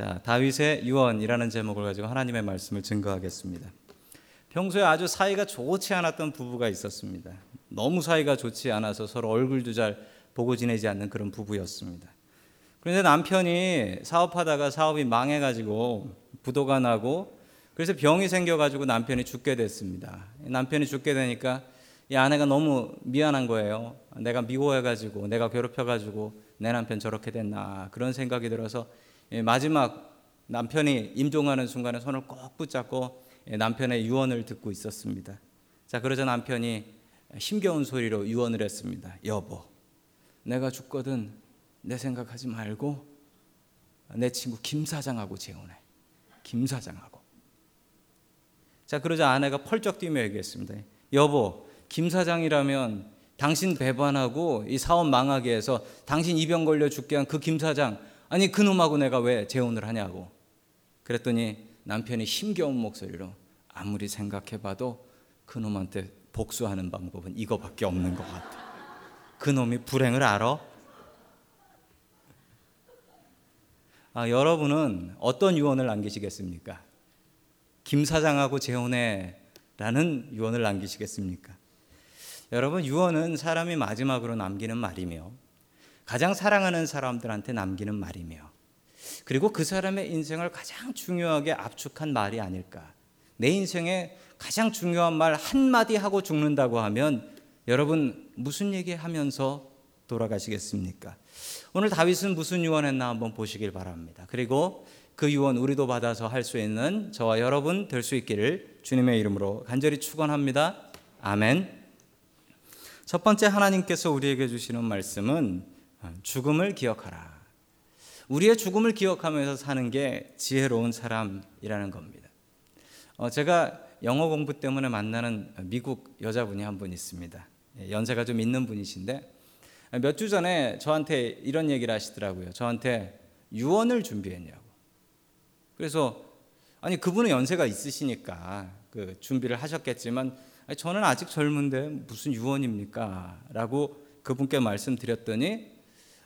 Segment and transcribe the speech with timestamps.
[0.00, 3.70] 자, 다윗의 유언이라는 제목을 가지고 하나님의 말씀을 증거하겠습니다.
[4.48, 7.30] 평소에 아주 사이가 좋지 않았던 부부가 있었습니다.
[7.68, 9.98] 너무 사이가 좋지 않아서 서로 얼굴도 잘
[10.32, 12.08] 보고 지내지 않는 그런 부부였습니다.
[12.80, 17.36] 그런데 남편이 사업하다가 사업이 망해가지고 부도가 나고
[17.74, 20.24] 그래서 병이 생겨가지고 남편이 죽게 됐습니다.
[20.38, 21.62] 남편이 죽게 되니까
[22.08, 23.96] 이 아내가 너무 미안한 거예요.
[24.16, 29.09] 내가 미워해가지고 내가 괴롭혀가지고 내 남편 저렇게 됐나 그런 생각이 들어서 예,
[29.44, 30.10] 마지막
[30.48, 35.40] 남편이 임종하는 순간에 손을 꼭 붙잡고 예, 남편의 유언을 듣고 있었습니다.
[35.86, 36.84] 자, 그러자 남편이
[37.38, 39.16] 힘겨운 소리로 유언을 했습니다.
[39.24, 39.64] 여보,
[40.42, 41.32] 내가 죽거든
[41.80, 43.06] 내 생각하지 말고
[44.14, 45.74] 내 친구 김 사장하고 재혼해.
[46.42, 47.20] 김 사장하고.
[48.86, 50.74] 자, 그러자 아내가 펄쩍 뛰며 얘기했습니다.
[51.12, 57.38] 여보, 김 사장이라면 당신 배반하고 이 사업 망하게 해서 당신 입병 걸려 죽게 한 그
[57.38, 57.98] 김 사장
[58.30, 60.30] 아니 그놈하고 내가 왜 재혼을 하냐고.
[61.02, 63.34] 그랬더니 남편이 힘겨운 목소리로
[63.68, 65.04] 아무리 생각해봐도
[65.46, 68.70] 그놈한테 복수하는 방법은 이거밖에 없는 것 같아.
[69.40, 70.60] 그놈이 불행을 알아?
[74.12, 76.80] 아, 여러분은 어떤 유언을 남기시겠습니까?
[77.82, 79.40] 김 사장하고 재혼해
[79.76, 81.52] 라는 유언을 남기시겠습니까?
[82.52, 85.32] 여러분, 유언은 사람이 마지막으로 남기는 말이며
[86.10, 88.38] 가장 사랑하는 사람들한테 남기는 말이며
[89.24, 92.92] 그리고 그 사람의 인생을 가장 중요하게 압축한 말이 아닐까.
[93.36, 97.30] 내 인생에 가장 중요한 말 한마디 하고 죽는다고 하면
[97.68, 99.70] 여러분 무슨 얘기 하면서
[100.08, 101.14] 돌아가시겠습니까?
[101.74, 104.26] 오늘 다윗은 무슨 유언했나 한번 보시길 바랍니다.
[104.26, 109.62] 그리고 그 유언 우리도 받아서 할 수 있는 저와 여러분 될 수 있기를 주님의 이름으로
[109.62, 110.90] 간절히 축원합니다.
[111.20, 111.70] 아멘.
[113.04, 115.78] 첫 번째 하나님께서 우리에게 주시는 말씀은
[116.22, 117.40] 죽음을 기억하라.
[118.28, 122.28] 우리의 죽음을 기억하면서 사는 게 지혜로운 사람이라는 겁니다.
[123.16, 127.46] 어, 제가 영어 공부 때문에 만나는 미국 여자분이 한 분 있습니다.
[127.80, 129.34] 예, 연세가 좀 있는 분이신데
[130.00, 132.52] 몇 주 전에 저한테 이런 얘기를 하시더라고요.
[132.52, 133.18] 저한테
[133.52, 134.60] 유언을 준비했냐고.
[135.76, 136.24] 그래서
[136.80, 140.36] 아니 그분은 연세가 있으시니까 그 준비를 하셨겠지만
[140.76, 143.42] 저는 아직 젊은데 무슨 유언입니까?
[143.50, 145.79] 라고 그분께 말씀드렸더니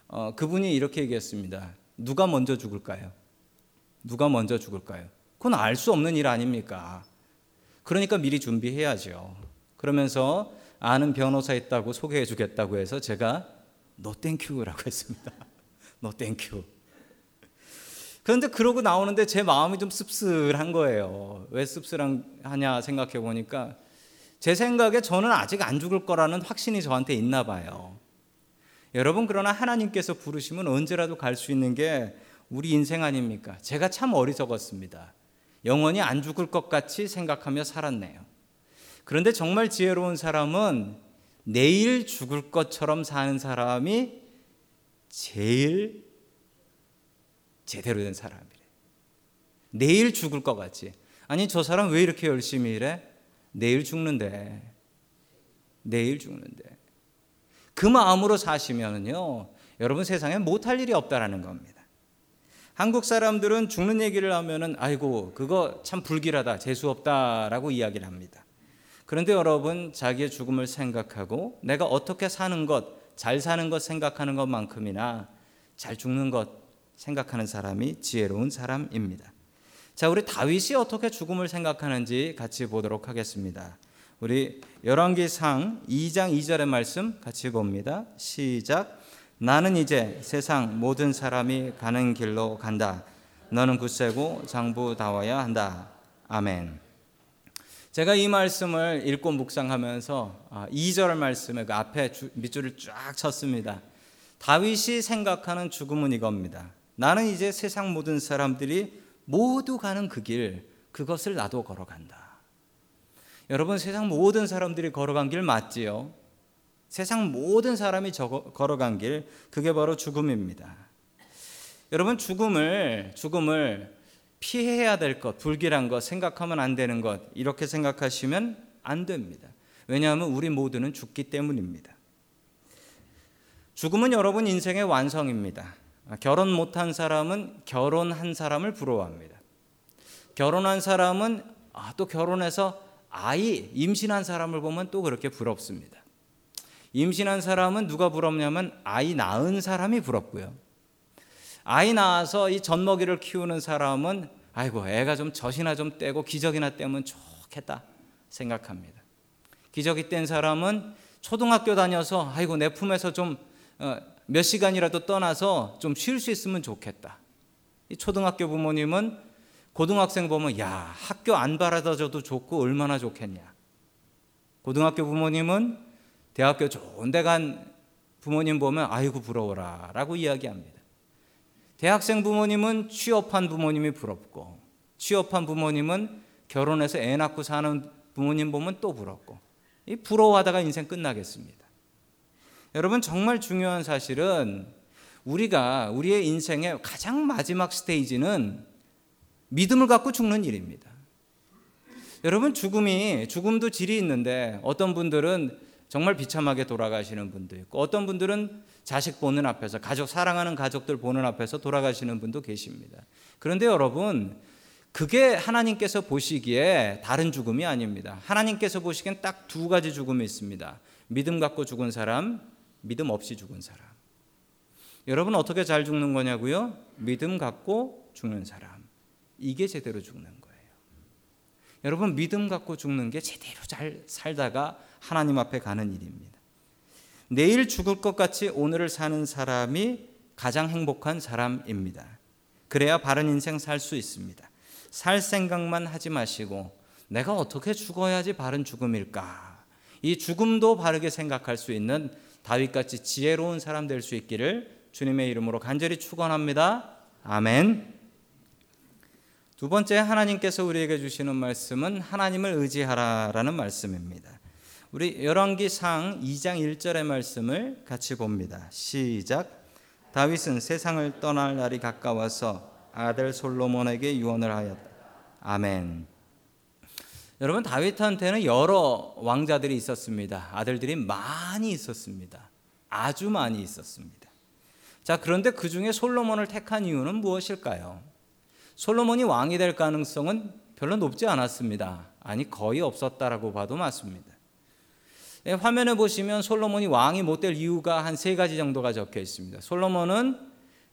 [0.09, 1.75] 어, 그분이 이렇게 얘기했습니다.
[1.97, 3.13] 누가 먼저 죽을까요?
[4.03, 5.09] 누가 먼저 죽을까요?
[5.39, 7.05] 그건 알 수 없는 일 아닙니까?
[7.83, 9.37] 그러니까 미리 준비해야죠.
[9.77, 13.47] 그러면서 아는 변호사 있다고 소개해 주겠다고 해서 제가
[13.97, 15.33] no thank you라고 했습니다.
[16.01, 16.62] No thank you.
[18.23, 21.47] 그런데 그러고 나오는데 제 마음이 좀 씁쓸한 거예요.
[21.51, 23.77] 왜 씁쓸하냐 생각해 보니까
[24.41, 27.99] 제 생각에 저는 아직 안 죽을 거라는 확신이 저한테 있나 봐요.
[28.94, 32.15] 여러분 그러나 하나님께서 부르시면 언제라도 갈 수 있는 게
[32.49, 33.59] 우리 인생 아닙니까?
[33.59, 35.15] 제가 참 어리석었습니다.
[35.65, 38.25] 영원히 안 죽을 것 같이 생각하며 살았네요.
[39.05, 40.97] 그런데 정말 지혜로운 사람은
[41.44, 44.22] 내일 죽을 것처럼 사는 사람이
[45.09, 46.05] 제일
[47.66, 48.49] 제대로 된 사람이래.
[49.71, 50.93] 내일 죽을 것 같지.
[51.26, 53.03] 아니 저 사람 왜 이렇게 열심히 일해?
[53.53, 54.75] 내일 죽는데.
[55.82, 56.74] 내일 죽는데.
[57.75, 59.49] 그 마음으로 사시면요.
[59.81, 61.83] 여러분 세상에 못할 일이 없다라는 겁니다.
[62.75, 68.45] 한국 사람들은 죽는 얘기를 하면은 아이고 그거 참 불길하다 재수 없다라고 이야기를 합니다.
[69.07, 75.29] 그런데 여러분 자기의 죽음을 생각하고 내가 어떻게 사는 것, 잘 사는 것 생각하는 것만큼이나
[75.77, 76.49] 잘 죽는 것
[76.97, 79.33] 생각하는 사람이 지혜로운 사람입니다.
[79.95, 83.79] 자, 우리 다윗이 어떻게 죽음을 생각하는지 같이 보도록 하겠습니다.
[84.21, 88.05] 우리 열왕기상 2장 2절의 말씀 같이 봅니다.
[88.17, 89.01] 시작.
[89.39, 93.05] 나는 이제 세상 모든 사람이 가는 길로 간다.
[93.51, 95.89] 너는 굳세고 장부다워야 한다.
[96.29, 96.79] 아멘.
[97.91, 103.83] 제가 이 말씀을 읽고 묵상하면서 2절 아, 말씀에 그 앞에 밑줄을 쫙 쳤습니다.
[104.39, 106.71] 다윗이 생각하는 죽음은 이겁니다.
[106.95, 112.24] 나는 이제 세상 모든 사람들이 모두 가는 그 길, 그것을 나도 걸어간다.
[113.50, 116.12] 여러분 세상 모든 사람들이 걸어간 길 맞지요?
[116.88, 118.12] 세상 모든 사람이
[118.55, 120.76] 걸어간 길 그게 바로 죽음입니다.
[121.93, 123.94] 여러분 죽음을 죽음을
[124.41, 129.49] 피해야 될 것, 불길한 것, 생각하면 안 되는 것 이렇게 생각하시면 안 됩니다.
[129.87, 131.94] 왜냐하면 우리 모두는 죽기 때문입니다.
[133.75, 135.75] 죽음은 여러분 인생의 완성입니다.
[136.20, 139.37] 결혼 못한 사람은 결혼한 사람을 부러워합니다.
[140.35, 141.43] 결혼한 사람은
[141.73, 142.81] 아, 또 결혼해서
[143.16, 146.02] 아이 임신한 사람을 보면 또 그렇게 부럽습니다.
[146.93, 150.52] 임신한 사람은 누가 부럽냐면 아이 낳은 사람이 부럽고요.
[151.62, 157.84] 아이 낳아서 이 젖먹이를 키우는 사람은 아이고 애가 좀 젖이나 좀 떼고 기저귀나 떼면 좋겠다
[158.31, 159.00] 생각합니다.
[159.70, 163.38] 기저귀 뗀 사람은 초등학교 다녀서 아이고 내 품에서 좀몇
[163.78, 167.19] 어, 시간이라도 떠나서 좀 쉴 수 있으면 좋겠다.
[167.90, 169.34] 이 초등학교 부모님은
[169.75, 173.43] 고등학생 보면 야 학교 안 바라다줘도 좋고 얼마나 좋겠냐.
[174.62, 175.79] 고등학교 부모님은
[176.32, 177.75] 대학교 좋은 데 간
[178.21, 180.81] 부모님 보면 아이고 부러워라라고 이야기합니다.
[181.76, 184.59] 대학생 부모님은 취업한 부모님이 부럽고
[184.97, 189.38] 취업한 부모님은 결혼해서 애 낳고 사는 부모님 보면 또 부럽고
[189.87, 191.67] 이 부러워하다가 인생 끝나겠습니다.
[192.76, 194.73] 여러분 정말 중요한 사실은
[195.25, 198.65] 우리가 우리의 인생의 가장 마지막 스테이지는
[199.49, 200.91] 믿음을 갖고 죽는 일입니다.
[202.25, 205.58] 여러분 죽음이 죽음도 질이 있는데 어떤 분들은
[205.88, 211.58] 정말 비참하게 돌아가시는 분도 있고 어떤 분들은 자식 보는 앞에서 가족 사랑하는 가족들 보는 앞에서
[211.58, 213.05] 돌아가시는 분도 계십니다.
[213.38, 214.37] 그런데 여러분
[214.93, 218.20] 그게 하나님께서 보시기에 다른 죽음이 아닙니다.
[218.25, 220.81] 하나님께서 보시기엔 딱 두 가지 죽음이 있습니다.
[221.08, 222.40] 믿음 갖고 죽은 사람,
[222.81, 223.82] 믿음 없이 죽은 사람.
[225.06, 226.76] 여러분 어떻게 잘 죽는 거냐고요?
[226.97, 228.84] 믿음 갖고 죽는 사람.
[229.44, 230.64] 이게 제대로 죽는 거예요.
[231.85, 236.38] 여러분 믿음 갖고 죽는 게 제대로 잘 살다가 하나님 앞에 가는 일입니다.
[237.29, 242.06] 내일 죽을 것 같이 오늘을 사는 사람이 가장 행복한 사람입니다.
[242.69, 244.49] 그래야 바른 인생 살 수 있습니다.
[244.91, 246.75] 살 생각만 하지 마시고
[247.08, 249.62] 내가 어떻게 죽어야지 바른 죽음일까?
[250.00, 252.11] 이 죽음도 바르게 생각할 수 있는
[252.43, 256.97] 다윗같이 지혜로운 사람 될 수 있기를 주님의 이름으로 간절히 축원합니다.
[257.25, 257.94] 아멘.
[259.56, 264.41] 두 번째 하나님께서 우리에게 주시는 말씀은 하나님을 의지하라라는 말씀입니다.
[264.91, 268.67] 우리 열왕기 상 2장 1절의 말씀을 같이 봅니다.
[268.71, 269.49] 시작.
[270.12, 274.91] 다윗은 세상을 떠날 날이 가까워서 아들 솔로몬에게 유언을 하였다.
[275.41, 276.09] 아멘.
[277.41, 280.49] 여러분 다윗한테는 여러 왕자들이 있었습니다.
[280.53, 282.50] 아들들이 많이 있었습니다.
[282.91, 284.29] 아주 많이 있었습니다.
[285.05, 288.13] 자, 그런데 그 중에 솔로몬을 택한 이유는 무엇일까요?
[288.76, 292.09] 솔로몬이 왕이 될 가능성은 별로 높지 않았습니다.
[292.21, 294.32] 아니, 거의 없었다라고 봐도 맞습니다.
[295.47, 299.61] 예, 화면에 보시면 솔로몬이 왕이 못 될 이유가 한 세 가지 정도가 적혀 있습니다.
[299.61, 300.38] 솔로몬은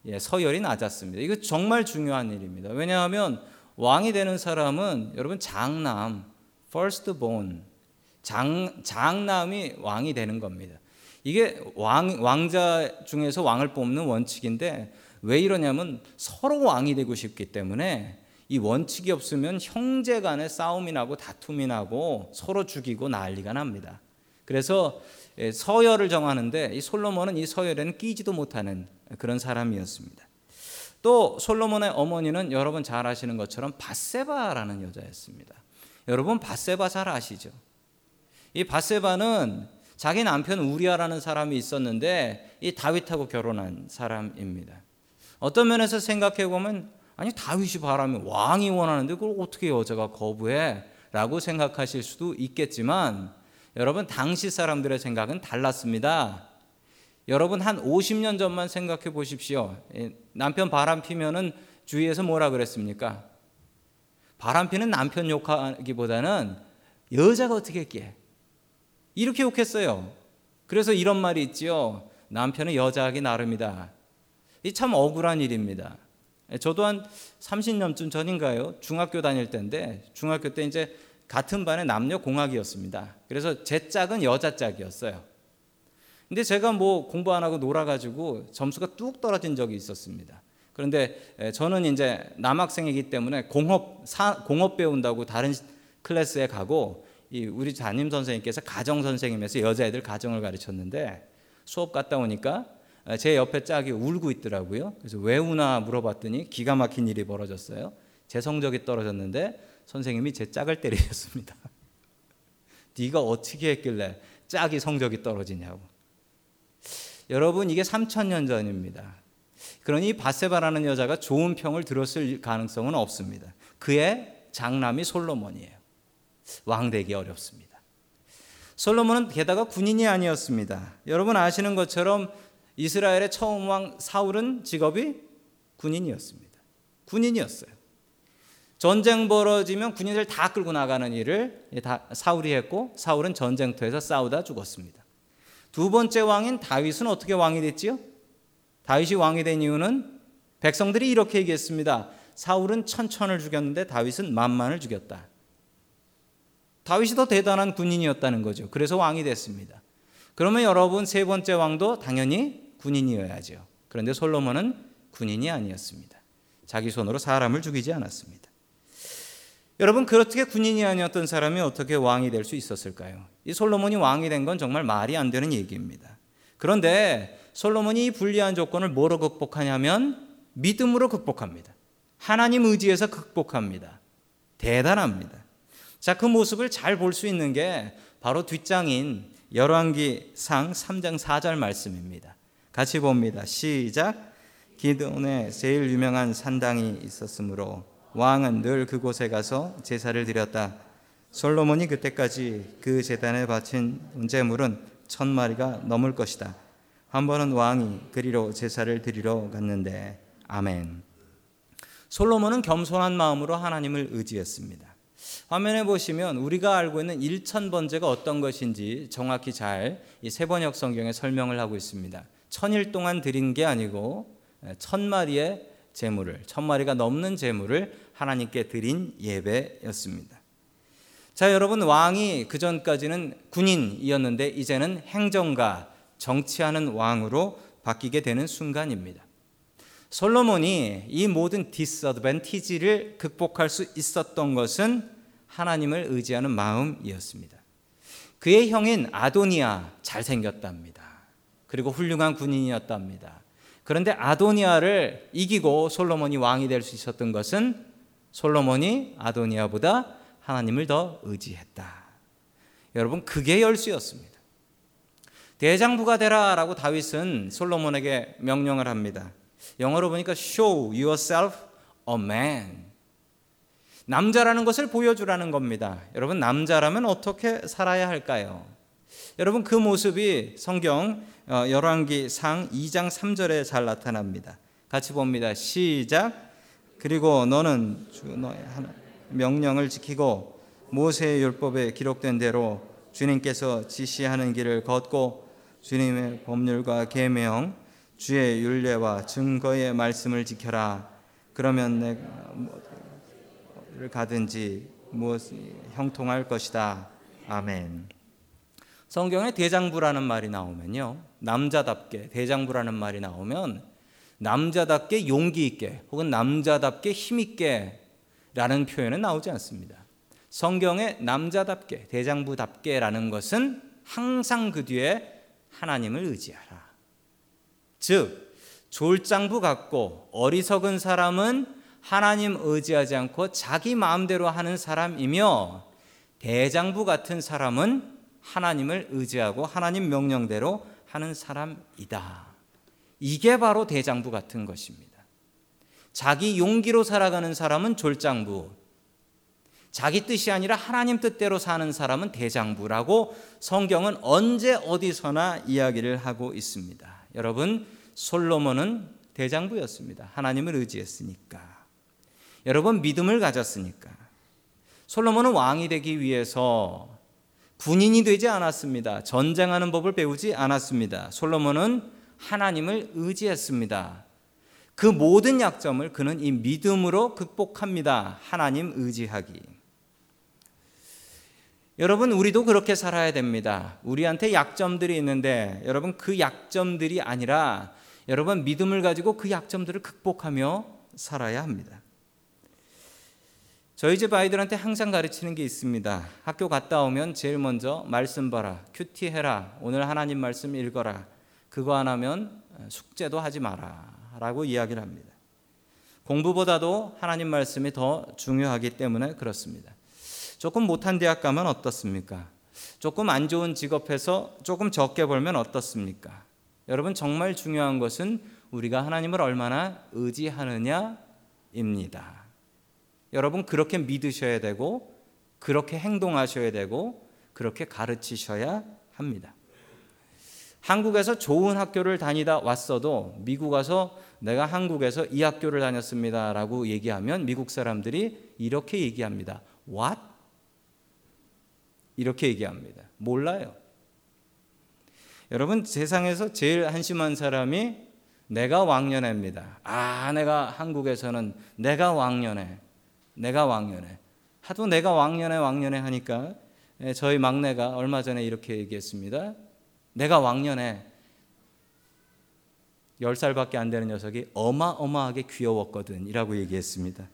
[0.06, 1.22] 예, 서열이 낮았습니다.
[1.22, 2.70] 이거 정말 중요한 일입니다.
[2.70, 3.42] 왜냐하면
[3.78, 6.26] 왕이 되는 사람은 여러분 장남,
[6.70, 7.64] first born,
[8.22, 10.78] 장, 장남이 왕이 되는 겁니다.
[11.24, 18.18] 이게 왕, 왕자 중에서 왕을 뽑는 원칙인데 왜 이러냐면 서로 왕이 되고 싶기 때문에
[18.50, 24.02] 이 원칙이 없으면 형제 간에 싸움이 나고 다툼이 나고 서로 죽이고 난리가 납니다.
[24.46, 25.02] 그래서
[25.38, 28.88] 예, 서열을 정하는데 이 솔로몬은 이 서열에는 끼지도 못하는
[29.18, 30.28] 그런 사람이었습니다.
[31.02, 35.56] 또 솔로몬의 어머니는 여러분 잘 아시는 것처럼 바세바라는 여자였습니다.
[36.08, 37.50] 여러분 바세바 잘 아시죠?
[38.54, 44.82] 이 바세바는 자기 남편 우리아라는 사람이 있었는데 이 다윗하고 결혼한 사람입니다.
[45.42, 50.84] 어떤 면에서 생각해 보면 아니 다윗이 바라면 왕이 원하는데 그걸 어떻게 여자가 거부해?
[51.12, 53.34] 라고 생각하실 수도 있겠지만
[53.76, 56.48] 여러분 당시 사람들의 생각은 달랐습니다.
[57.28, 59.76] 여러분 한 50년 전만 생각해 보십시오.
[59.96, 61.54] 예, 남편 바람 피면은
[61.86, 63.24] 주위에서 뭐라 그랬습니까?
[64.38, 66.56] 바람 피는 남편 욕하기보다는
[67.14, 68.14] 여자가 어떻게 했기에
[69.16, 70.12] 이렇게 욕했어요.
[70.68, 72.08] 그래서 이런 말이 있지요.
[72.28, 74.01] 남편은 여자하기 나름이다.
[74.64, 75.98] 이 참 억울한 일입니다.
[76.52, 77.06] 예, 저도 한
[77.40, 78.76] 30년쯤 전인가요?
[78.80, 80.96] 중학교 다닐 때인데 중학교 때 이제
[81.28, 83.16] 같은 반에 남녀 공학이었습니다.
[83.28, 85.24] 그래서 제 짝은 여자 짝이었어요.
[86.28, 90.42] 근데 제가 뭐 공부 안 하고 놀아가지고 점수가 뚝 떨어진 적이 있었습니다.
[90.74, 91.20] 그런데
[91.54, 95.54] 저는 이제 남학생이기 때문에 공업 사, 공업 배운다고 다른
[96.02, 101.28] 클래스에 가고 이 우리 담임 선생님께서 가정 선생님에서 여자애들 가정을 가르쳤는데
[101.66, 102.66] 수업 갔다 오니까
[103.20, 104.96] 제 옆에 짝이 울고 있더라고요.
[105.00, 107.94] 그래서 왜 우나 물어봤더니 기가 막힌 일이 벌어졌어요.
[108.28, 111.56] 제 성적이 떨어졌는데 선생님이 제 짝을 때리셨습니다.
[112.98, 115.80] 네가 어떻게 했길래 짝이 성적이 떨어지냐고.
[117.30, 119.16] 여러분 이게 3천 년 전입니다.
[119.84, 123.54] 그러니 바세바라는 여자가 좋은 평을 들었을 가능성은 없습니다.
[123.80, 125.72] 그의 장남이 솔로몬이에요.
[126.66, 127.82] 왕 되기 어렵습니다.
[128.76, 130.96] 솔로몬은 게다가 군인이 아니었습니다.
[131.08, 132.32] 여러분 아시는 것처럼
[132.82, 135.22] 이스라엘의 처음 왕 사울은 직업이
[135.78, 136.60] 군인이었습니다.
[137.06, 137.70] 군인이었어요.
[138.80, 145.06] 전쟁 벌어지면 군인들 다 끌고 나가는 일을 다 사울이 했고 사울은 전쟁터에서 싸우다 죽었습니다.
[145.72, 148.00] 두 번째 왕인 다윗은 어떻게 왕이 됐지요?
[148.84, 150.20] 다윗이 왕이 된 이유는
[150.60, 152.10] 백성들이 이렇게 얘기했습니다.
[152.34, 155.28] 사울은 천천을 죽였는데 다윗은 만만을 죽였다.
[156.84, 158.72] 다윗이 더 대단한 군인이었다는 거죠.
[158.72, 159.84] 그래서 왕이 됐습니다.
[160.34, 163.66] 그러면 여러분 세 번째 왕도 당연히 군인이어야죠.
[163.88, 164.76] 그런데 솔로몬은
[165.12, 166.18] 군인이 아니었습니다.
[166.66, 168.50] 자기 손으로 사람을 죽이지 않았습니다.
[169.80, 173.26] 여러분 그렇게 군인이 아니었던 사람이 어떻게 왕이 될 수 있었을까요?
[173.46, 176.18] 이 솔로몬이 왕이 된 건 정말 말이 안 되는 얘기입니다.
[176.58, 181.74] 그런데 솔로몬이 이 불리한 조건을 뭐로 극복하냐면 믿음으로 극복합니다.
[182.18, 184.00] 하나님 의지에서 극복합니다.
[184.60, 185.44] 대단합니다.
[186.00, 192.36] 자, 그 모습을 잘 볼 수 있는 게 바로 뒷장인 열왕기상 3장 4절 말씀입니다.
[192.72, 193.46] 같이 봅니다.
[193.46, 194.34] 시작.
[194.78, 200.76] 기드온에 제일 유명한 산당이 있었으므로 왕은 늘 그곳에 가서 제사를 드렸다.
[201.32, 206.56] 솔로몬이 그때까지 그 제단에 바친 제물은 천 마리가 넘을 것이다.
[207.10, 211.04] 한 번은 왕이 그리로 제사를 드리러 갔는데 아멘.
[212.10, 214.88] 솔로몬은 겸손한 마음으로 하나님을 의지했습니다.
[215.48, 221.60] 화면에 보시면 우리가 알고 있는 1천 번제가 어떤 것인지 정확히 잘 이 세번역 성경에 설명을
[221.60, 222.24] 하고 있습니다.
[222.52, 224.38] 천일 동안 드린 게 아니고
[224.78, 230.40] 천 마리의 제물을 천 마리가 넘는 제물을 하나님께 드린 예배였습니다.
[231.34, 239.24] 자, 여러분 왕이 그 전까지는 군인이었는데 이제는 행정가, 정치하는 왕으로 바뀌게 되는 순간입니다.
[240.12, 245.10] 솔로몬이 이 모든 디스어드밴티지를 극복할 수 있었던 것은
[245.48, 247.58] 하나님을 의지하는 마음이었습니다.
[248.40, 251.11] 그의 형인 아도니아 잘생겼답니다.
[251.72, 253.40] 그리고 훌륭한 군인이었답니다.
[253.86, 257.86] 그런데 아도니아를 이기고 솔로몬이 왕이 될 수 있었던 것은
[258.34, 262.04] 솔로몬이 아도니아보다 하나님을 더 의지했다.
[262.96, 264.38] 여러분 그게 열쇠였습니다.
[265.60, 269.32] 대장부가 되라라고 다윗은 솔로몬에게 명령을 합니다.
[269.80, 271.56] 영어로 보니까 show yourself
[272.10, 272.92] a man.
[274.08, 276.02] 남자라는 것을 보여주라는 겁니다.
[276.16, 278.66] 여러분, 남자라면 어떻게 살아야 할까요?
[279.40, 284.58] 여러분, 그 모습이 성경 어, 열왕기 상 2장 3절에 잘 나타납니다.
[284.88, 285.54] 같이 봅니다.
[285.54, 286.34] 시작.
[286.98, 288.58] 그리고 너는 주 너의
[289.30, 292.82] 명령을 지키고 모세의 율법에 기록된 대로
[293.12, 295.50] 주님께서 지시하는 길을 걷고
[295.82, 297.76] 주님의 법률과 계명
[298.16, 301.10] 주의 윤례와 증거의 말씀을 지켜라.
[301.54, 302.22] 그러면 내가
[303.98, 307.10] 를 가든지 무엇이 형통할 것이다.
[307.48, 308.21] 아멘.
[309.12, 311.22] 성경에 대장부라는 말이 나오면요.
[311.40, 313.84] 남자답게 대장부라는 말이 나오면
[314.38, 318.00] 남자답게 용기 있게 혹은 남자답게 힘 있게
[318.54, 319.98] 라는 표현은 나오지 않습니다.
[320.50, 326.82] 성경에 남자답게 대장부답게라는 것은 항상 그 뒤에 하나님을 의지하라.
[328.00, 328.56] 즉
[328.92, 331.66] 졸장부 같고 어리석은 사람은
[332.00, 335.86] 하나님 의지하지 않고 자기 마음대로 하는 사람이며
[336.40, 342.48] 대장부 같은 사람은 하나님을 의지하고 하나님 명령대로 하는 사람이다.
[343.20, 345.12] 이게 바로 대장부 같은 것입니다.
[346.12, 348.72] 자기 용기로 살아가는 사람은 졸장부,
[349.92, 357.26] 자기 뜻이 아니라 하나님 뜻대로 사는 사람은 대장부라고 성경은 언제 어디서나 이야기를 하고 있습니다.
[357.36, 360.32] 여러분 솔로몬은 대장부였습니다.
[360.34, 361.86] 하나님을 의지했으니까.
[362.66, 364.10] 여러분 믿음을 가졌으니까.
[365.08, 367.18] 솔로몬은 왕이 되기 위해서
[367.82, 369.24] 군인이 되지 않았습니다.
[369.24, 371.32] 전쟁하는 법을 배우지 않았습니다.
[371.32, 372.04] 솔로몬은
[372.38, 374.24] 하나님을 의지했습니다.
[374.94, 378.38] 그 모든 약점을 그는 이 믿음으로 극복합니다.
[378.44, 379.60] 하나님 의지하기.
[381.98, 383.98] 여러분, 우리도 그렇게 살아야 됩니다.
[384.04, 387.94] 우리한테 약점들이 있는데, 여러분, 그 약점들이 아니라,
[388.30, 390.86] 여러분, 믿음을 가지고 그 약점들을 극복하며
[391.16, 392.01] 살아야 합니다.
[394.02, 396.28] 저희 집 아이들한테 항상 가르치는 게 있습니다.
[396.42, 401.28] 학교 갔다 오면 제일 먼저 말씀 봐라, 큐티 해라, 오늘 하나님 말씀 읽어라.
[401.70, 404.12] 그거 안 하면 숙제도 하지 마라.
[404.40, 405.30] 라고 이야기를 합니다.
[406.24, 409.94] 공부보다도 하나님 말씀이 더 중요하기 때문에 그렇습니다.
[410.58, 412.50] 조금 못한 대학 가면 어떻습니까?
[412.98, 416.44] 조금 안 좋은 직업에서 조금 적게 벌면 어떻습니까?
[416.88, 418.42] 여러분 정말 중요한 것은
[418.72, 422.41] 우리가 하나님을 얼마나 의지하느냐입니다.
[423.34, 425.16] 여러분 그렇게 믿으셔야 되고
[425.60, 428.84] 그렇게 행동하셔야 되고 그렇게 가르치셔야
[429.14, 429.54] 합니다.
[430.82, 438.56] 한국에서 좋은 학교를 다니다 왔어도 미국 와서 내가 한국에서 이 학교를 다녔습니다라고 얘기하면 미국 사람들이
[438.58, 439.62] 이렇게 얘기합니다.
[439.88, 440.20] What?
[442.18, 443.04] 이렇게 얘기합니다.
[443.18, 443.76] 몰라요.
[445.52, 447.98] 여러분 세상에서 제일 한심한 사람이
[448.48, 449.80] 내가 왕년회입니다.
[449.84, 452.80] 아, 내가 한국에서는 내가 왕년회,
[453.42, 454.20] 내가 왕년회.
[454.62, 456.54] 하도 내가 왕년회 왕년회 하니까
[457.02, 459.56] 예, 저희 막내가 얼마 전에 이렇게 얘기했습니다.
[460.14, 461.04] 내가 왕년회
[463.20, 467.28] 10살밖에 안 되는 녀석이 어마어마하게 귀여웠거든 이라고 얘기했습니다.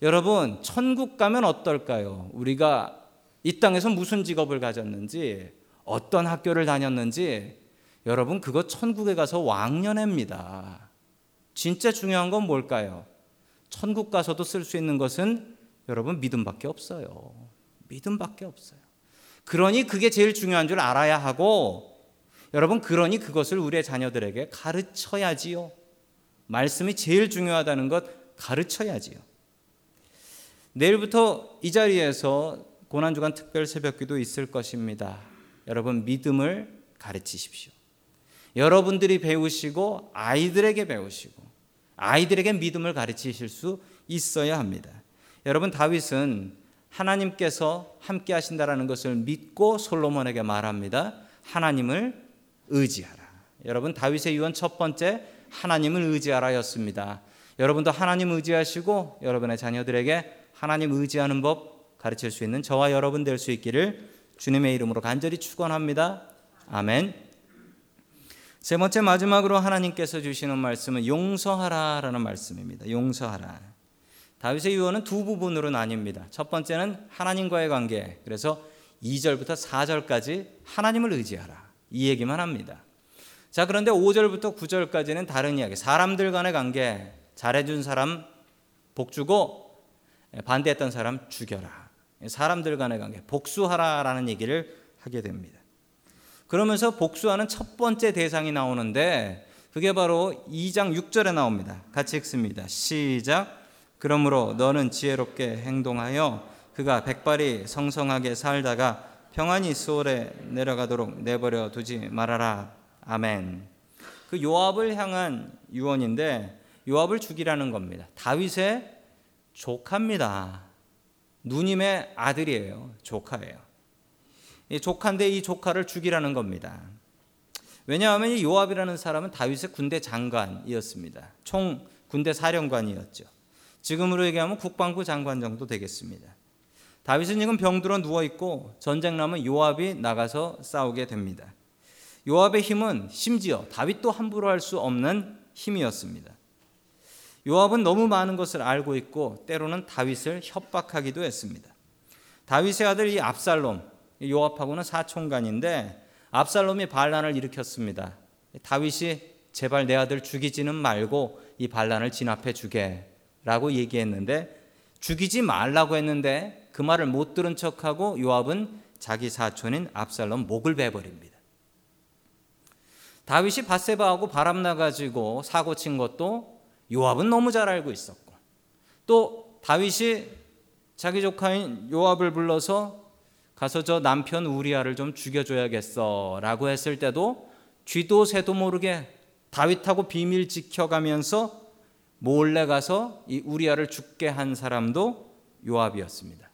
[0.00, 2.30] 여러분, 천국 가면 어떨까요?
[2.32, 3.04] 우리가
[3.42, 5.52] 이 땅에서 무슨 직업을 가졌는지,
[5.84, 7.58] 어떤 학교를 다녔는지,
[8.06, 10.88] 여러분, 그거 천국에 가서 왕년회입니다.
[11.52, 13.04] 진짜 중요한 건 뭘까요?
[13.70, 15.56] 천국 가서도 쓸 수 있는 것은
[15.88, 17.50] 여러분 믿음밖에 없어요.
[17.88, 18.78] 믿음밖에 없어요.
[19.44, 21.90] 그러니 그게 제일 중요한 줄 알아야 하고
[22.52, 25.72] 여러분 그러니 그것을 우리의 자녀들에게 가르쳐야지요.
[26.46, 29.18] 말씀이 제일 중요하다는 것 가르쳐야지요.
[30.72, 35.20] 내일부터 이 자리에서 고난주간 특별 새벽기도 있을 것입니다.
[35.66, 37.72] 여러분 믿음을 가르치십시오.
[38.56, 41.49] 여러분들이 배우시고 아이들에게 배우시고
[42.00, 44.90] 아이들에게 믿음을 가르치실 수 있어야 합니다.
[45.46, 46.54] 여러분 다윗은
[46.88, 51.14] 하나님께서 함께 하신다라는 것을 믿고 솔로몬에게 말합니다.
[51.44, 52.14] 하나님을
[52.68, 53.20] 의지하라.
[53.66, 57.20] 여러분 다윗의 유언 첫 번째 하나님을 의지하라였습니다.
[57.58, 63.50] 여러분도 하나님 의지하시고 여러분의 자녀들에게 하나님 의지하는 법 가르칠 수 있는 저와 여러분 될 수
[63.50, 66.22] 있기를 주님의 이름으로 간절히 축원합니다.
[66.70, 67.29] 아멘.
[68.60, 72.90] 세 번째 마지막으로 하나님께서 주시는 말씀은 용서하라라는 말씀입니다.
[72.90, 73.58] 용서하라.
[74.38, 76.30] 다윗의 유언은 두 부분으로 나뉩니다.
[76.30, 78.20] 첫 번째는 하나님과의 관계.
[78.22, 78.62] 그래서
[79.02, 81.70] 2절부터 4절까지 하나님을 의지하라.
[81.90, 82.84] 이 얘기만 합니다.
[83.50, 85.74] 자, 그런데 5절부터 9절까지는 다른 이야기.
[85.74, 87.14] 사람들 간의 관계.
[87.36, 88.26] 잘해준 사람
[88.94, 89.82] 복 주고
[90.44, 91.88] 반대했던 사람 죽여라.
[92.28, 93.22] 사람들 간의 관계.
[93.26, 95.59] 복수하라라는 얘기를 하게 됩니다.
[96.50, 101.80] 그러면서 복수하는 첫 번째 대상이 나오는데 그게 바로 2장 6절에 나옵니다.
[101.92, 102.66] 같이 읽습니다.
[102.66, 103.56] 시작.
[103.98, 112.72] 그러므로 너는 지혜롭게 행동하여 그가 백발이 성성하게 살다가 평안히 수월에 내려가도록 내버려 두지 말아라.
[113.02, 113.68] 아멘.
[114.28, 118.08] 그 요압을 향한 유언인데 요압을 죽이라는 겁니다.
[118.16, 119.02] 다윗의
[119.52, 120.62] 조카입니다.
[121.44, 122.90] 누님의 아들이에요.
[123.04, 123.69] 조카예요.
[124.70, 126.80] 이 조카인데 이 조카를 죽이라는 겁니다.
[127.86, 131.32] 왜냐하면 이 요압이라는 사람은 다윗의 군대 장관이었습니다.
[131.44, 133.24] 총 군대 사령관이었죠.
[133.82, 136.34] 지금으로 얘기하면 국방부 장관 정도 되겠습니다.
[137.02, 141.52] 다윗은 지금 병들어 누워 있고 전쟁 나면 요압이 나가서 싸우게 됩니다.
[142.28, 146.32] 요압의 힘은 심지어 다윗도 함부로 할 수 없는 힘이었습니다.
[147.46, 151.70] 요압은 너무 많은 것을 알고 있고 때로는 다윗을 협박하기도 했습니다.
[152.44, 153.82] 다윗의 아들 이 압살롬,
[154.22, 158.16] 요압하고는 사촌간인데 압살롬이 반란을 일으켰습니다.
[158.62, 159.20] 다윗이
[159.52, 163.06] 제발 내 아들 죽이지는 말고 이 반란을 진압해 주게
[163.44, 164.56] 라고 얘기했는데
[165.00, 171.38] 죽이지 말라고 했는데 그 말을 못 들은 척하고 요압은 자기 사촌인 압살롬 목을 베버립니다.
[173.24, 176.60] 다윗이 바세바하고 바람 나가지고 사고 친 것도
[176.92, 178.34] 요압은 너무 잘 알고 있었고
[179.06, 180.28] 또 다윗이
[180.96, 182.99] 자기 조카인 요압을 불러서
[183.60, 187.50] 가서 저 남편 우리아를 좀 죽여줘야겠어라고 했을 때도
[187.84, 189.06] 쥐도 새도 모르게
[189.50, 191.60] 다윗하고 비밀 지켜가면서
[192.20, 195.30] 몰래 가서 이 우리아를 죽게 한 사람도
[195.66, 196.48] 요압이었습니다.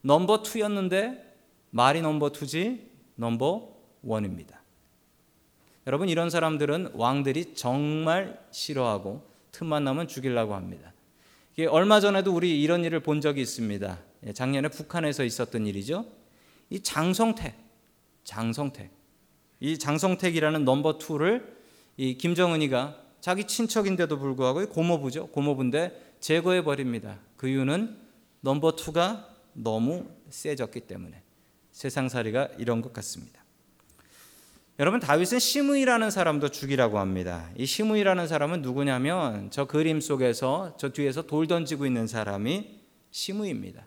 [0.00, 1.20] 넘버 2였는데
[1.68, 2.80] 말이 넘버 2지
[3.16, 3.68] 넘버
[4.02, 4.54] 1입니다.
[5.86, 10.94] 여러분 이런 사람들은 왕들이 정말 싫어하고 틈만 나면 죽이려고 합니다.
[11.68, 13.98] 얼마 전에도 우리 이런 일을 본 적이 있습니다.
[14.26, 16.04] 예, 작년에 북한에서 있었던 일이죠.
[16.68, 17.54] 이 장성택,
[18.24, 18.90] 장성택,
[19.60, 21.46] 이 장성택이라는 넘버 2를
[21.96, 25.28] 이 김정은이가 자기 친척인데도 불구하고 고모부죠.
[25.28, 27.18] 고모부인데 제거해 버립니다.
[27.36, 27.96] 그 이유는
[28.40, 31.22] 넘버 투가 너무 세졌기 때문에
[31.72, 33.44] 세상살이가 이런 것 같습니다.
[34.78, 37.50] 여러분 다윗은 시므이라는 사람도 죽이라고 합니다.
[37.56, 43.86] 이 시므이라는 사람은 누구냐면 저 그림 속에서 저 뒤에서 돌 던지고 있는 사람이 시므이입니다.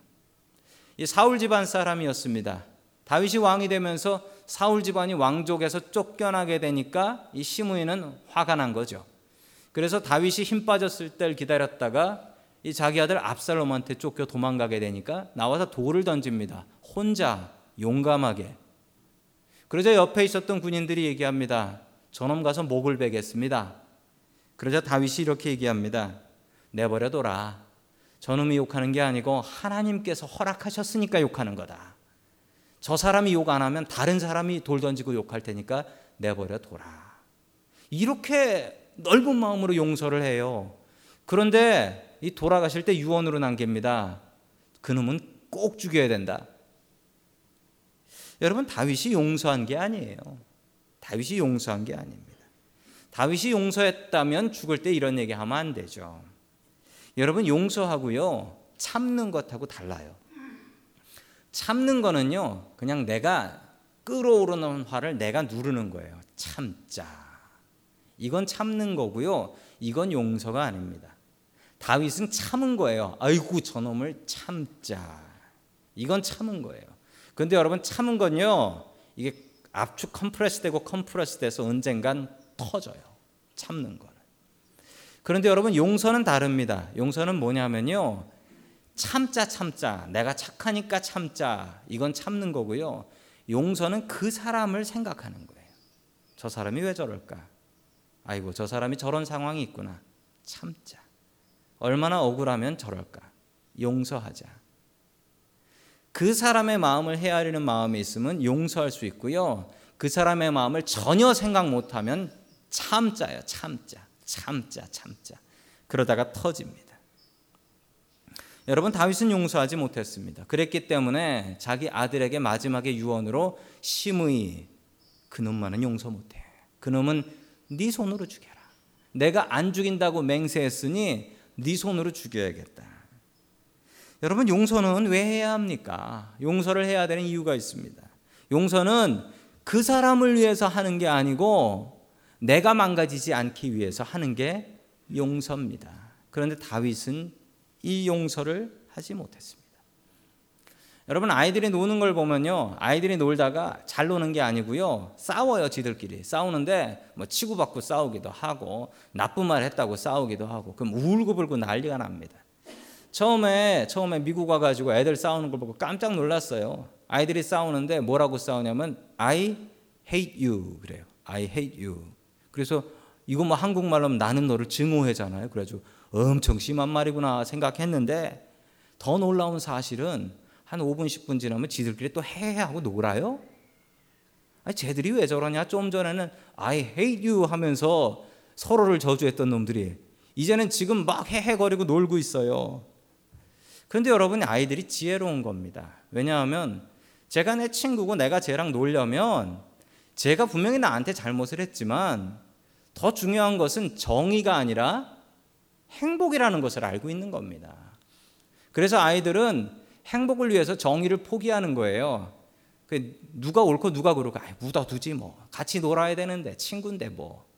[1.00, 2.62] 이 사울 집안 사람이었습니다.
[3.04, 9.06] 다윗이 왕이 되면서 사울 집안이 왕족에서 쫓겨나게 되니까 이 시므이는 화가 난 거죠.
[9.72, 12.20] 그래서 다윗이 힘 빠졌을 때를 기다렸다가
[12.62, 16.66] 이 자기 아들 압살롬한테 쫓겨 도망가게 되니까 나와서 돌을 던집니다.
[16.94, 18.54] 혼자 용감하게.
[19.68, 21.80] 그러자 옆에 있었던 군인들이 얘기합니다.
[22.10, 23.74] 저놈 가서 목을 베겠습니다.
[24.56, 26.12] 그러자 다윗이 이렇게 얘기합니다.
[26.72, 27.69] 내버려둬라.
[28.20, 31.96] 저놈이 욕하는 게 아니고 하나님께서 허락하셨으니까 욕하는 거다.
[32.80, 35.84] 저 사람이 욕 안 하면 다른 사람이 돌 던지고 욕할 테니까
[36.18, 37.18] 내버려 둬라.
[37.90, 40.76] 이렇게 넓은 마음으로 용서를 해요.
[41.24, 44.20] 그런데 이 돌아가실 때 유언으로 남깁니다.
[44.80, 46.46] 그놈은 꼭 죽여야 된다.
[48.42, 50.16] 여러분 다윗이 용서한 게 아니에요.
[51.00, 52.30] 다윗이 용서한 게 아닙니다.
[53.10, 56.22] 다윗이 용서했다면 죽을 때 이런 얘기 하면 안 되죠.
[57.16, 60.14] 여러분 용서하고요 참는 것하고 달라요.
[61.52, 63.60] 참는 거는요 그냥 내가
[64.04, 66.20] 끓어오르는 화를 내가 누르는 거예요.
[66.36, 67.06] 참자.
[68.18, 69.54] 이건 참는 거고요.
[69.78, 71.14] 이건 용서가 아닙니다.
[71.78, 73.16] 다윗은 참은 거예요.
[73.20, 75.22] 아이고 저놈을 참자.
[75.94, 76.84] 이건 참은 거예요.
[77.34, 78.84] 근데 여러분 참은 건요.
[79.16, 79.34] 이게
[79.72, 83.02] 압축 compress 되고 compress 돼서 언젠간 터져요.
[83.54, 84.09] 참는 거는.
[85.22, 86.88] 그런데 여러분 용서는 다릅니다.
[86.96, 88.26] 용서는 뭐냐면요.
[88.94, 90.06] 참자 참자.
[90.10, 91.82] 내가 착하니까 참자.
[91.88, 93.06] 이건 참는 거고요.
[93.48, 95.68] 용서는 그 사람을 생각하는 거예요.
[96.36, 97.46] 저 사람이 왜 저럴까?
[98.24, 100.00] 아이고 저 사람이 저런 상황이 있구나.
[100.42, 100.98] 참자.
[101.78, 103.20] 얼마나 억울하면 저럴까?
[103.80, 104.46] 용서하자.
[106.12, 109.70] 그 사람의 마음을 헤아리는 마음이 있으면 용서할 수 있고요.
[109.96, 112.32] 그 사람의 마음을 전혀 생각 못하면
[112.68, 115.34] 참자요, 참자, 참자, 참자.
[115.88, 117.00] 그러다가 터집니다.
[118.68, 120.44] 여러분 다윗은 용서하지 못했습니다.
[120.44, 124.68] 그랬기 때문에 자기 아들에게 마지막에 유언으로 심의
[125.28, 126.44] 그놈만은 용서 못해.
[126.78, 127.24] 그놈은
[127.72, 128.54] 네 손으로 죽여라.
[129.12, 132.84] 내가 안 죽인다고 맹세했으니 네 손으로 죽여야겠다.
[134.22, 136.36] 여러분 용서는 왜 해야 합니까?
[136.40, 138.00] 용서를 해야 되는 이유가 있습니다.
[138.52, 139.24] 용서는
[139.64, 141.99] 그 사람을 위해서 하는 게 아니고
[142.40, 144.78] 내가 망가지지 않기 위해서 하는 게
[145.14, 145.90] 용서입니다.
[146.30, 147.32] 그런데 다윗은
[147.82, 149.60] 이 용서를 하지 못했습니다.
[151.08, 152.76] 여러분 아이들이 노는 걸 보면요.
[152.78, 155.14] 아이들이 놀다가 잘 노는 게 아니고요.
[155.16, 156.22] 싸워요, 지들끼리.
[156.22, 162.38] 싸우는데 뭐 치고받고 싸우기도 하고 나쁜 말 했다고 싸우기도 하고 그럼 울고불고 난리가 납니다.
[163.10, 166.88] 처음에 처음에 미국 와 가지고 애들 싸우는 걸 보고 깜짝 놀랐어요.
[167.08, 169.56] 아이들이 싸우는데 뭐라고 싸우냐면 I
[170.06, 171.02] hate you 그래요.
[171.24, 172.19] I hate you.
[172.50, 172.82] 그래서
[173.26, 175.50] 이거 뭐 한국말로 하면 나는 너를 증오해잖아요.
[175.50, 178.48] 그래가지고 엄청 심한 말이구나 생각했는데
[178.98, 180.32] 더 놀라운 사실은
[180.64, 183.40] 한 5분 10분 지나면 지들끼리 또 해하고 놀아요.
[184.64, 185.68] 아니 쟤들이 왜 저러냐?
[185.68, 188.24] 좀 전에는 I hate you 하면서
[188.56, 189.96] 서로를 저주했던 놈들이
[190.34, 192.84] 이제는 지금 막 헤헤거리고 놀고 있어요.
[193.88, 195.90] 그런데 여러분 아이들이 지혜로운 겁니다.
[196.10, 196.88] 왜냐하면
[197.28, 199.62] 제가 내 친구고 내가 쟤랑 놀려면
[200.14, 202.38] 제가 분명히 나한테 잘못을 했지만
[202.94, 205.16] 더 중요한 것은 정의가 아니라
[205.90, 207.74] 행복이라는 것을 알고 있는 겁니다.
[208.72, 209.70] 그래서 아이들은
[210.06, 212.32] 행복을 위해서 정의를 포기하는 거예요.
[212.86, 215.46] 그 누가 옳고 누가 그르고 아, 묻어두지 뭐.
[215.50, 217.48] 같이 놀아야 되는데 친구인데 뭐.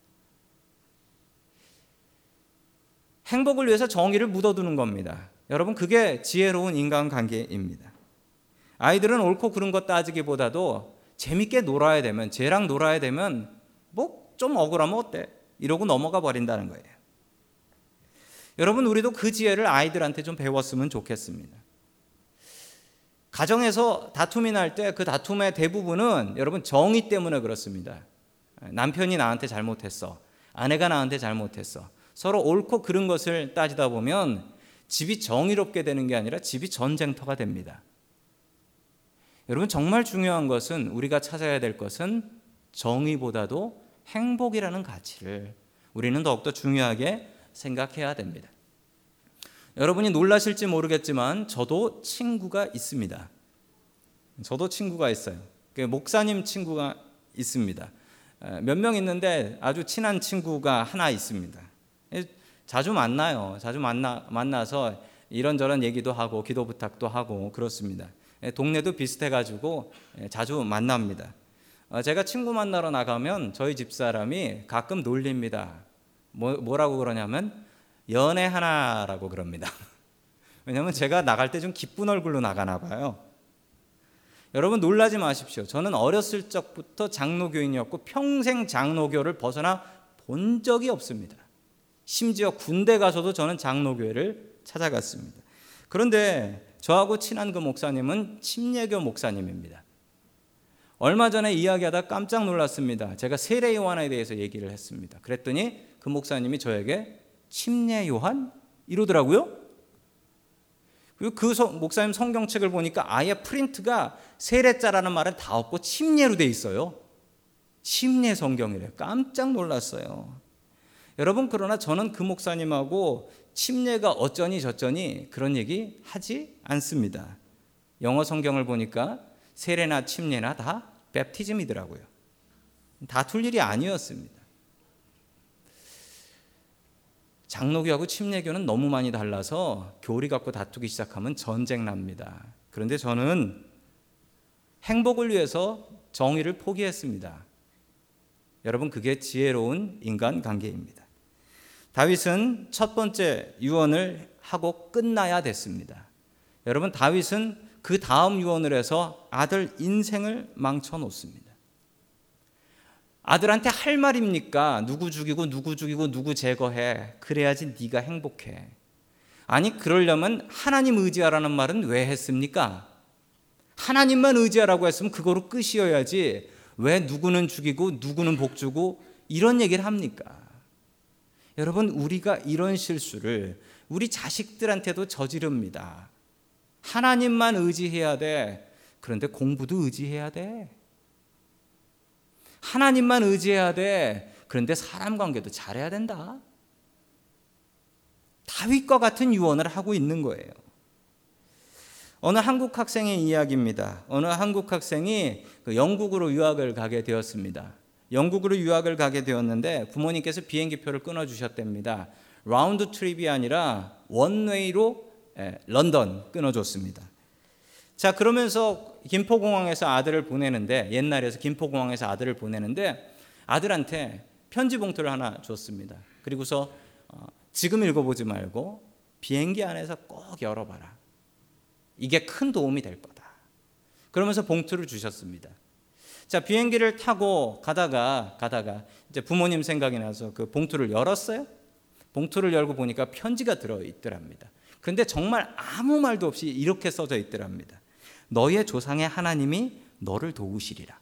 [3.26, 5.30] 행복을 위해서 정의를 묻어두는 겁니다.
[5.48, 7.92] 여러분 그게 지혜로운 인간관계입니다.
[8.78, 13.48] 아이들은 옳고 그른 것 따지기보다도 재밌게 놀아야 되면 쟤랑 놀아야 되면
[13.90, 15.28] 뭐 좀 억울하면 어때?
[15.61, 16.85] 이러고 넘어가 버린다는 거예요.
[18.58, 21.56] 여러분 우리도 그 지혜를 아이들한테 좀 배웠으면 좋겠습니다.
[23.30, 28.04] 가정에서 다툼이 날 때 그 다툼의 대부분은 여러분 정의 때문에 그렇습니다.
[28.61, 30.20] 남편이 나한테 잘못했어.
[30.54, 31.88] 아내가 나한테 잘못했어.
[32.14, 34.52] 서로 옳고 그른 것을 따지다 보면
[34.88, 37.80] 집이 정의롭게 되는 게 아니라 집이 전쟁터가 됩니다.
[39.48, 42.31] 여러분 정말 중요한 것은 우리가 찾아야 될 것은
[42.72, 45.55] 정의보다도 행복이라는 가치를
[45.94, 48.48] 우리는 더욱더 중요하게 생각해야 됩니다.
[49.76, 53.28] 여러분이 놀라실지 모르겠지만 저도 친구가 있습니다.
[54.42, 55.37] 저도 친구가 있어요.
[55.74, 56.96] 그 목사님 친구가
[57.37, 57.90] 있습니다.
[58.62, 61.61] 몇 명 있는데 아주 친한 친구가 하나 있습니다.
[62.66, 63.57] 자주 만나요.
[63.61, 68.09] 자주 만나 만나서 이런저런 얘기도 하고 기도 부탁도 하고 그렇습니다.
[68.50, 69.92] 동네도 비슷해가지고
[70.31, 71.33] 자주 만납니다.
[71.88, 75.85] 어, 제가 친구 만나러 나가면 저희 집 사람이 가끔 놀립니다.
[76.33, 77.52] 뭐, 뭐라고 그러냐면
[78.11, 79.70] 연애 하나라고 그럽니다.
[80.64, 83.18] 왜냐하면 제가 나갈 때 좀 기쁜 얼굴로 나가나 봐요.
[84.55, 85.64] 여러분 놀라지 마십시오.
[85.64, 89.83] 저는 어렸을 적부터 장로교인이었고 평생 장로교를 벗어나
[90.26, 91.37] 본 적이 없습니다.
[92.05, 95.40] 심지어 군대 가서도 저는 장로교회를 찾아갔습니다.
[95.88, 99.85] 그런데 저하고 친한 그 목사님은 침례교 목사님입니다.
[100.99, 103.14] 얼마 전에 이야기하다 깜짝 놀랐습니다.
[103.14, 105.21] 제가 세례 요한에 대해서 얘기를 했습니다.
[105.23, 108.53] 그랬더니 그 목사님이 저에게 침례 요한
[108.88, 109.49] 이러더라고요.
[111.16, 116.99] 그리고 그 목사님 성경책을 보니까 아예 프린트가 세례자라는 말은 다 없고 침례로 돼 있어요.
[117.83, 118.90] 침례 성경이래요.
[118.97, 120.37] 깜짝 놀랐어요.
[121.21, 127.36] 여러분 그러나 저는 그 목사님하고 침례가 어쩌니 저쩌니 그런 얘기 하지 않습니다.
[128.00, 129.20] 영어 성경을 보니까
[129.54, 132.00] 세례나 침례나 다 베프티즘이더라고요.
[133.08, 134.42] 다툴 일이 아니었습니다.
[137.48, 142.46] 장로교하고 침례교는 너무 많이 달라서 교리 갖고 다투기 시작하면 전쟁 납니다.
[142.70, 143.66] 그런데 저는
[144.84, 147.44] 행복을 위해서 정의를 포기했습니다.
[148.64, 151.01] 여러분 그게 지혜로운 인간 관계입니다.
[151.92, 156.07] 다윗은 첫 번째 유언을 하고 끝나야 됐습니다.
[156.66, 161.52] 여러분 다윗은 그 다음 유언을 해서 아들 인생을 망쳐 놓습니다.
[163.22, 164.85] 아들한테 할 말입니까?
[164.87, 167.14] 누구 죽이고 누구 죽이고 누구 제거해.
[167.20, 168.68] 그래야지 네가 행복해.
[169.46, 172.88] 아니 그러려면 하나님 의지하라는 말은 왜 했습니까?
[173.76, 180.41] 하나님만 의지하라고 했으면 그거로 끝이어야지 왜 누구는 죽이고 누구는 복주고 이런 얘기를 합니까?
[181.58, 186.08] 여러분 우리가 이런 실수를 우리 자식들한테도 저지릅니다.
[186.80, 188.72] 하나님만 의지해야 돼.
[189.00, 190.70] 그런데 공부도 의지해야 돼.
[192.60, 194.34] 하나님만 의지해야 돼.
[194.48, 196.40] 그런데 사람 관계도 잘해야 된다.
[198.46, 200.50] 다윗과 같은 유언을 하고 있는 거예요.
[202.20, 204.04] 어느 한국 학생의 이야기입니다.
[204.06, 207.74] 어느 한국 학생이 그 영국으로 유학을 가게 되었습니다.
[208.12, 212.09] 영국으로 유학을 가게 되었는데 부모님께서 비행기표를 끊어 주셨답니다.
[212.44, 217.03] 라운드 트립이 아니라 원웨이로 예, 런던 끊어 줬습니다.
[217.96, 223.14] 자, 그러면서 김포공항에서 아들을 보내는데 옛날에서 김포공항에서 아들을 보내는데
[223.46, 225.96] 아들한테 편지 봉투를 하나 줬습니다.
[226.22, 226.72] 그리고서
[227.09, 228.83] 어, 지금 읽어보지 말고
[229.20, 230.96] 비행기 안에서 꼭 열어봐라.
[231.96, 233.22] 이게 큰 도움이 될 거다.
[234.11, 235.48] 그러면서 봉투를 주셨습니다.
[236.33, 241.47] 자, 비행기를 타고 가다가 가다가 이제 부모님 생각이 나서 그 봉투를 열었어요.
[242.14, 244.51] 봉투를 열고 보니까 편지가 들어 있더랍니다.
[244.81, 247.83] 그런데 정말 아무 말도 없이 이렇게 써져 있더랍니다.
[248.29, 250.99] 너의 조상의 하나님이 너를 도우시리라.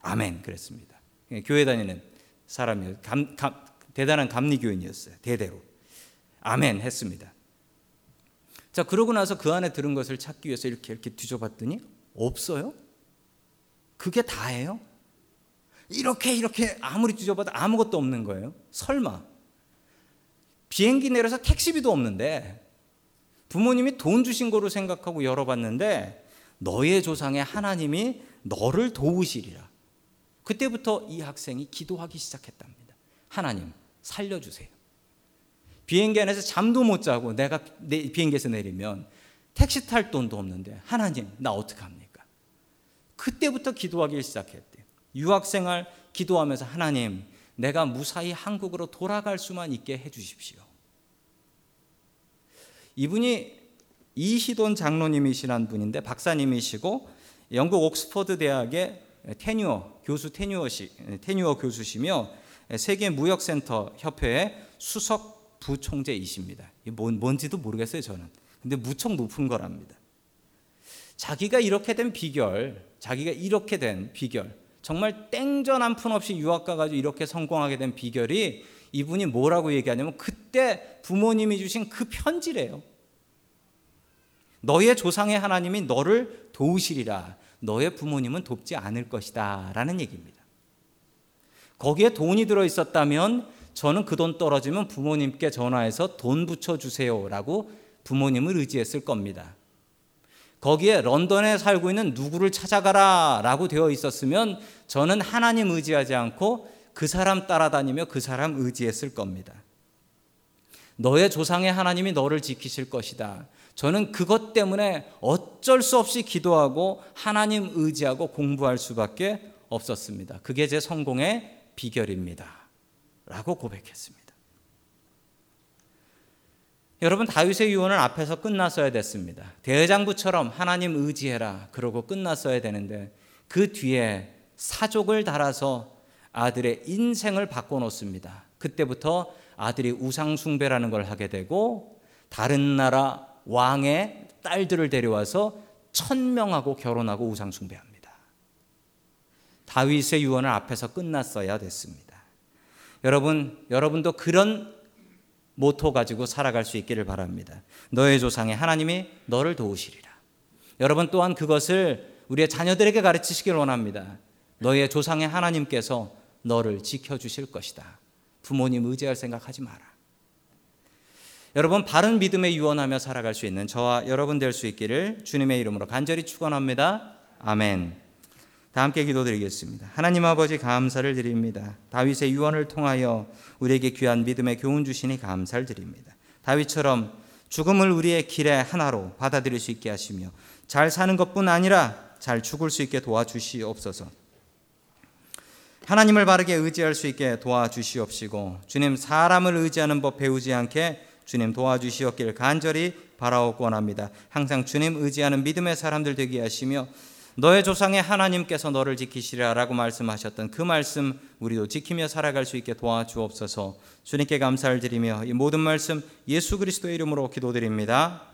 [0.00, 1.00] 아멘 그랬습니다.
[1.30, 2.02] 예, 교회 다니는
[2.48, 2.96] 사람이요.
[3.02, 3.54] 감, 감,
[3.94, 5.14] 대단한 감리 교인이었어요.
[5.22, 5.62] 대대로.
[6.40, 7.32] 아멘 했습니다.
[8.72, 11.80] 자, 그러고 나서 그 안에 들은 것을 찾기 위해서 이렇게 이렇게 뒤져봤더니
[12.16, 12.74] 없어요.
[13.96, 14.80] 그게 다예요?
[15.88, 18.54] 이렇게 이렇게 아무리 뒤져봐도 아무것도 없는 거예요.
[18.70, 19.22] 설마
[20.68, 22.60] 비행기 내려서 택시비도 없는데
[23.48, 26.26] 부모님이 돈 주신 거로 생각하고 열어봤는데
[26.58, 29.68] 너의 조상의 하나님이 너를 도우시리라.
[30.42, 32.94] 그때부터 이 학생이 기도하기 시작했답니다.
[33.28, 34.68] 하나님 살려주세요.
[35.86, 39.06] 비행기 안에서 잠도 못 자고 내가 비행기에서 내리면
[39.54, 42.03] 택시 탈 돈도 없는데 하나님 나 어떡합니까?
[43.24, 44.84] 그때부터 기도하기 시작했대.
[45.14, 50.58] 유학생활 기도하면서 하나님 내가 무사히 한국으로 돌아갈 수만 있게 해 주십시오.
[52.96, 53.60] 이분이
[54.14, 57.08] 이시돈 장로님이시란 분인데 박사님이시고
[57.52, 59.02] 영국 옥스퍼드 대학의
[59.38, 60.90] 테뉴어 교수 테뉴어시
[61.22, 62.30] 테뉴어 교수시며
[62.76, 66.70] 세계 무역센터 협회의 수석 부총재이십니다.
[66.92, 68.28] 뭔, 뭔지도 모르겠어요 저는.
[68.60, 69.96] 근데 무척 높은 거랍니다.
[71.16, 76.96] 자기가 이렇게 된 비결, 자기가 이렇게 된 비결, 정말 땡전 한 푼 없이 유학 가가지고
[76.96, 82.82] 이렇게 성공하게 된 비결이 이분이 뭐라고 얘기하냐면 그때 부모님이 주신 그 편지래요.
[84.62, 87.36] 너의 조상의 하나님이 너를 도우시리라.
[87.60, 89.72] 너의 부모님은 돕지 않을 것이다.
[89.74, 90.42] 라는 얘기입니다.
[91.76, 97.28] 거기에 돈이 들어 있었다면 저는 그 돈 떨어지면 부모님께 전화해서 돈 붙여주세요.
[97.28, 97.70] 라고
[98.04, 99.54] 부모님을 의지했을 겁니다.
[100.64, 107.46] 거기에 런던에 살고 있는 누구를 찾아가라 라고 되어 있었으면 저는 하나님 의지하지 않고 그 사람
[107.46, 109.52] 따라다니며 그 사람 의지했을 겁니다.
[110.96, 113.46] 너의 조상의 하나님이 너를 지키실 것이다.
[113.74, 120.40] 저는 그것 때문에 어쩔 수 없이 기도하고 하나님 의지하고 공부할 수밖에 없었습니다.
[120.42, 122.46] 그게 제 성공의 비결입니다.
[123.26, 124.23] 라고 고백했습니다.
[127.04, 129.52] 여러분 다윗의 유언은 앞에서 끝났어야 됐습니다.
[129.60, 131.68] 대장부처럼 하나님 의지해라.
[131.70, 133.14] 그러고 끝났어야 되는데
[133.46, 135.98] 그 뒤에 사족을 달아서
[136.32, 138.44] 아들의 인생을 바꿔 놓습니다.
[138.56, 145.58] 그때부터 아들이 우상 숭배라는 걸 하게 되고 다른 나라 왕의 딸들을 데려와서
[145.92, 148.12] 천명하고 결혼하고 우상 숭배합니다.
[149.66, 152.22] 다윗의 유언을 앞에서 끝났어야 됐습니다.
[153.04, 154.73] 여러분, 여러분도 그런
[155.54, 157.62] 모토 가지고 살아갈 수 있기를 바랍니다.
[157.90, 160.10] 너의 조상의 하나님이 너를 도우시리라.
[160.80, 164.18] 여러분 또한 그것을 우리의 자녀들에게 가르치시길 원합니다.
[164.58, 166.12] 너의 조상의 하나님께서
[166.42, 167.98] 너를 지켜주실 것이다.
[168.42, 169.94] 부모님 의지할 생각하지 마라.
[171.56, 176.24] 여러분 바른 믿음에 유언하며 살아갈 수 있는 저와 여러분 될 수 있기를 주님의 이름으로 간절히
[176.24, 177.14] 축원합니다.
[177.38, 178.03] 아멘.
[178.74, 179.88] 다 함께 기도드리겠습니다.
[179.94, 181.76] 하나님 아버지 감사를 드립니다.
[181.90, 183.28] 다윗의 유언을 통하여
[183.60, 186.16] 우리에게 귀한 믿음의 교훈 주시니 감사를 드립니다.
[186.42, 187.12] 다윗처럼
[187.50, 190.32] 죽음을 우리의 길의 하나로 받아들일 수 있게 하시며
[190.66, 194.10] 잘 사는 것뿐 아니라 잘 죽을 수 있게 도와주시옵소서.
[195.86, 202.92] 하나님을 바르게 의지할 수 있게 도와주시옵시고 주님 사람을 의지하는 법 배우지 않게 주님 도와주시옵기를 간절히
[203.18, 204.10] 바라옵고 원합니다.
[204.30, 206.88] 항상 주님 의지하는 믿음의 사람들 되게 하시며
[207.36, 213.76] 너의 조상의 하나님께서 너를 지키시리라라고 말씀하셨던 그 말씀 우리도 지키며 살아갈 수 있게 도와주옵소서.
[214.04, 218.33] 주님께 감사를 드리며 이 모든 말씀 예수 그리스도의 이름으로 기도드립니다.